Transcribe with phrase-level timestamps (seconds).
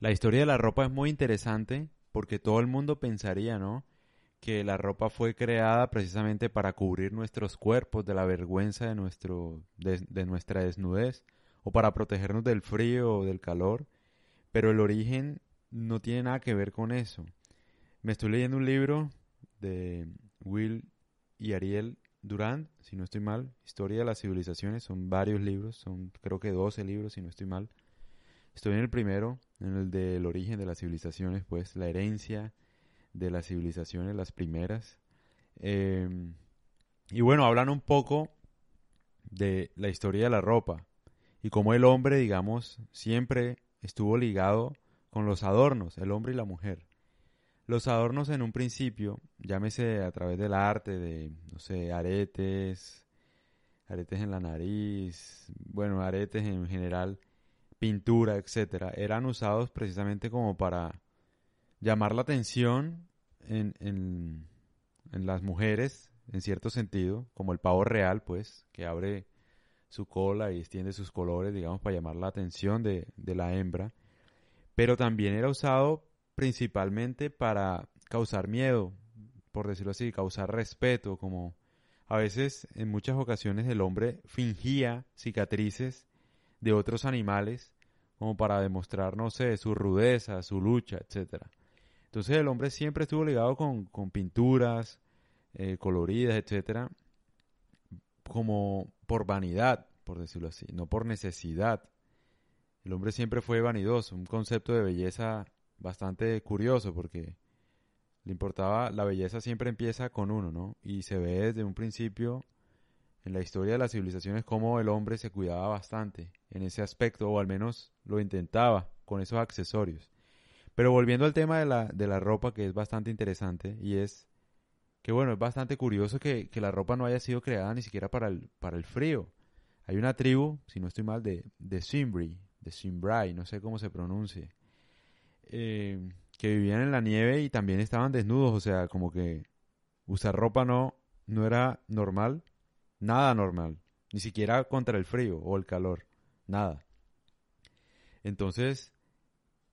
[0.00, 3.84] La historia de la ropa es muy interesante porque todo el mundo pensaría, ¿no?
[4.40, 9.60] Que la ropa fue creada precisamente para cubrir nuestros cuerpos de la vergüenza de, nuestro,
[9.76, 11.22] de, nuestra desnudez
[11.64, 13.86] o para protegernos del frío o del calor,
[14.52, 17.26] pero el origen no tiene nada que ver con eso.
[18.00, 19.10] Me estoy leyendo un libro
[19.60, 20.08] de
[20.40, 20.88] Will
[21.38, 26.10] y Ariel Durand, si no estoy mal, Historia de las Civilizaciones, son varios libros, son
[26.22, 27.68] creo que 12 libros, si no estoy mal.
[28.54, 32.52] Estoy en el primero, en el del origen de las civilizaciones, pues la herencia
[33.12, 34.98] de las civilizaciones, las primeras.
[35.56, 36.34] Em,
[37.10, 38.30] y bueno, hablan un poco
[39.30, 40.86] de la historia de la ropa
[41.42, 44.76] y cómo el hombre, digamos, siempre estuvo ligado
[45.10, 46.86] con los adornos, el hombre y la mujer.
[47.66, 53.06] Los adornos en un principio, llámese a través del arte, de, no sé, aretes,
[53.86, 57.18] aretes en la nariz, bueno, aretes en general,
[57.80, 61.00] pintura, etcétera, eran usados precisamente como para
[61.80, 63.08] llamar la atención
[63.40, 64.46] en, en,
[65.26, 69.26] las mujeres, en cierto sentido, como el pavo real, pues, que abre
[69.88, 73.94] su cola y extiende sus colores, digamos, para llamar la atención de, de la hembra.
[74.74, 78.92] Pero también era usado principalmente para causar miedo,
[79.52, 81.56] por decirlo así, causar respeto, como
[82.06, 86.09] a veces en muchas ocasiones el hombre fingía cicatrices
[86.60, 87.72] de otros animales
[88.18, 91.42] como para demostrar, no sé, su rudeza, su lucha, etc.
[92.04, 95.00] Entonces el hombre siempre estuvo ligado con, pinturas
[95.54, 96.90] eh, coloridas, etc.
[98.28, 101.88] como por vanidad, por decirlo así, no por necesidad.
[102.84, 105.46] El hombre siempre fue vanidoso, un concepto de belleza
[105.78, 107.36] bastante curioso porque
[108.24, 110.76] le importaba, la belleza siempre empieza con uno, ¿no?
[110.82, 112.44] Y se ve desde un principio
[113.24, 117.30] en la historia de las civilizaciones cómo el hombre se cuidaba bastante en ese aspecto,
[117.30, 120.10] o al menos lo intentaba con esos accesorios.
[120.74, 124.26] Pero volviendo al tema de la, de la ropa, que es bastante interesante, y es
[125.02, 128.10] que bueno, es bastante curioso que, que, la ropa no haya sido creada ni siquiera
[128.10, 129.28] para el, para el frío.
[129.86, 133.78] Hay una tribu, si no estoy mal, de, de Simbri, de Simbrai, no sé cómo
[133.78, 134.54] se pronuncie,
[135.44, 135.98] eh,
[136.38, 139.46] que vivían en la nieve y también estaban desnudos, o sea, como que
[140.06, 140.94] usar ropa no,
[141.26, 142.42] no era normal
[143.00, 143.78] Nada normal.
[144.12, 146.06] Ni siquiera contra el frío o el calor.
[146.46, 146.84] Nada.
[148.22, 148.92] Entonces,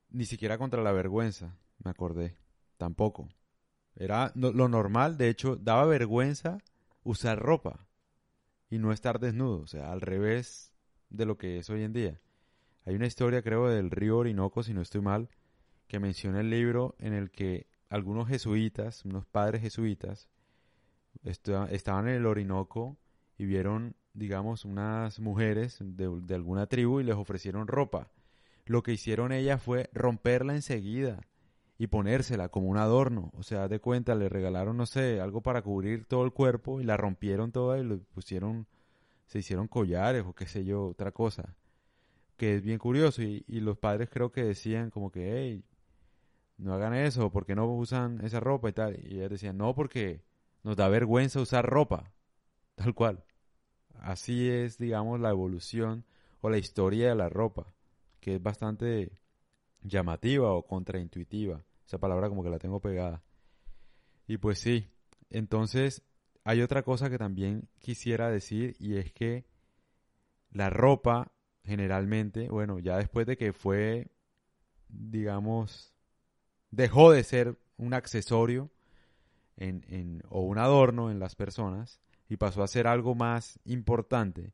[0.10, 2.38] ni siquiera contra la vergüenza, me acordé.
[2.78, 3.30] Tampoco.
[3.96, 6.60] Era lo normal, de hecho, daba vergüenza
[7.04, 7.88] usar ropa
[8.70, 10.72] y no estar desnudo, o sea, al revés
[11.10, 12.22] de lo que es hoy en día.
[12.86, 15.30] Hay una historia, creo, del río Orinoco, si no estoy mal,
[15.88, 20.30] que menciona el libro en el que algunos jesuitas, unos padres jesuitas,
[21.24, 22.98] estaban en el Orinoco
[23.38, 28.10] y vieron, digamos, unas mujeres de, alguna tribu y les ofrecieron ropa.
[28.66, 31.22] Lo que hicieron ellas fue romperla enseguida
[31.78, 33.32] y ponérsela como un adorno.
[33.36, 36.84] O sea, de cuenta, le regalaron, no sé, algo para cubrir todo el cuerpo y
[36.84, 38.68] la rompieron toda y le pusieron,
[39.28, 41.56] se hicieron collares o qué sé yo, otra cosa.
[42.36, 45.64] Que es bien curioso y, y los padres creo que decían como que, hey,
[46.58, 49.00] no hagan eso, porque no usan esa ropa y tal.
[49.06, 50.24] Y ellas decían, no, porque
[50.64, 52.12] nos da vergüenza usar ropa.
[52.76, 53.24] Tal cual.
[54.02, 56.06] Así es, digamos, la evolución
[56.42, 57.74] o la historia de la ropa,
[58.20, 59.12] que es bastante
[59.82, 61.64] llamativa o contraintuitiva.
[61.86, 63.24] Esa palabra como que la tengo pegada.
[64.28, 64.90] Y pues sí,
[65.30, 66.04] entonces
[66.44, 69.46] hay otra cosa que también quisiera decir y es que
[70.52, 71.32] la ropa
[71.64, 74.08] generalmente, bueno, ya después de que fue,
[74.88, 75.94] digamos,
[76.72, 78.72] dejó de ser un accesorio
[80.30, 84.54] o un adorno en las personas, y pasó a ser algo más importante,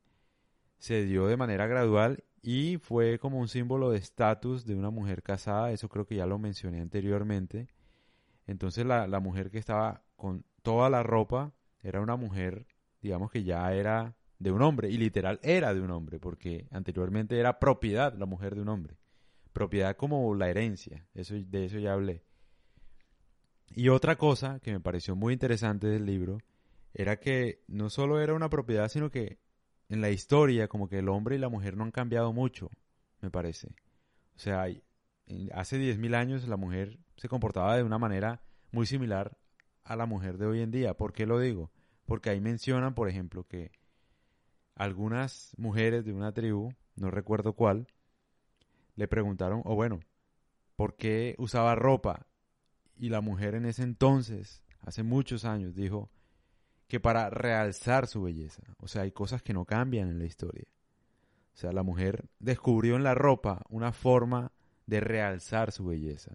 [0.78, 5.22] se dio de manera gradual y fue como un símbolo de estatus de una mujer
[5.22, 7.68] casada, eso creo que ya lo mencioné anteriormente.
[8.46, 11.52] Entonces la, la mujer que estaba con toda la ropa
[11.82, 12.66] era una mujer,
[13.00, 17.38] digamos que ya era de un hombre, y literal era de un hombre, porque anteriormente
[17.38, 18.98] era propiedad la mujer de un hombre.
[19.52, 22.24] Propiedad como la herencia, eso, de eso ya hablé.
[23.70, 26.38] Y otra cosa que me pareció muy interesante del libro
[26.94, 29.38] era que no solo era una propiedad, sino que
[29.88, 32.70] en la historia como que el hombre y la mujer no han cambiado mucho,
[33.20, 33.74] me parece.
[34.36, 34.66] O sea,
[35.52, 39.36] hace 10.000 años la mujer se comportaba de una manera muy similar
[39.82, 40.94] a la mujer de hoy en día.
[40.94, 41.70] ¿Por qué lo digo?
[42.06, 43.72] Porque ahí mencionan, por ejemplo, que
[44.74, 47.86] algunas mujeres de una tribu, no recuerdo cuál,
[48.96, 50.00] le preguntaron, o bueno,
[50.76, 52.26] ¿por qué usaba ropa?
[52.96, 56.10] Y la mujer en ese entonces, hace muchos años, dijo,
[56.88, 58.62] que para realzar su belleza.
[58.78, 60.66] O sea, hay cosas que no cambian en la historia.
[61.54, 64.52] O sea, la mujer descubrió en la ropa una forma
[64.86, 66.34] de realzar su belleza.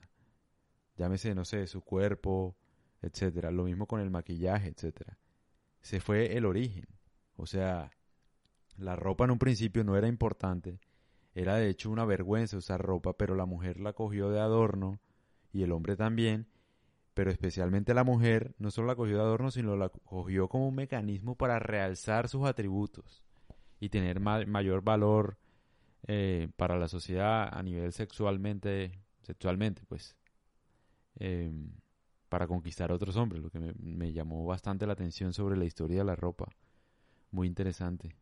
[0.97, 2.55] Llámese, no sé, su cuerpo,
[3.01, 3.51] etcétera.
[3.51, 5.17] Lo mismo con el maquillaje, etcétera.
[5.81, 6.85] Se fue el origen.
[7.35, 7.91] O sea,
[8.77, 10.79] la ropa en un principio no era importante.
[11.33, 14.99] Era de hecho una vergüenza usar ropa, pero la mujer la cogió de adorno
[15.53, 16.47] y el hombre también.
[17.19, 20.75] Pero especialmente la mujer no solo la cogió de adorno, sino la cogió como un
[20.75, 23.25] mecanismo para realzar sus atributos
[23.81, 25.37] y tener mayor valor
[26.07, 30.15] eh, para la sociedad a nivel sexualmente, sexualmente, pues,
[31.15, 31.73] em,
[32.29, 35.65] para conquistar a otros hombres, lo que me, me llamó bastante la atención sobre la
[35.65, 36.47] historia de la ropa.
[37.31, 38.15] Muy interesante.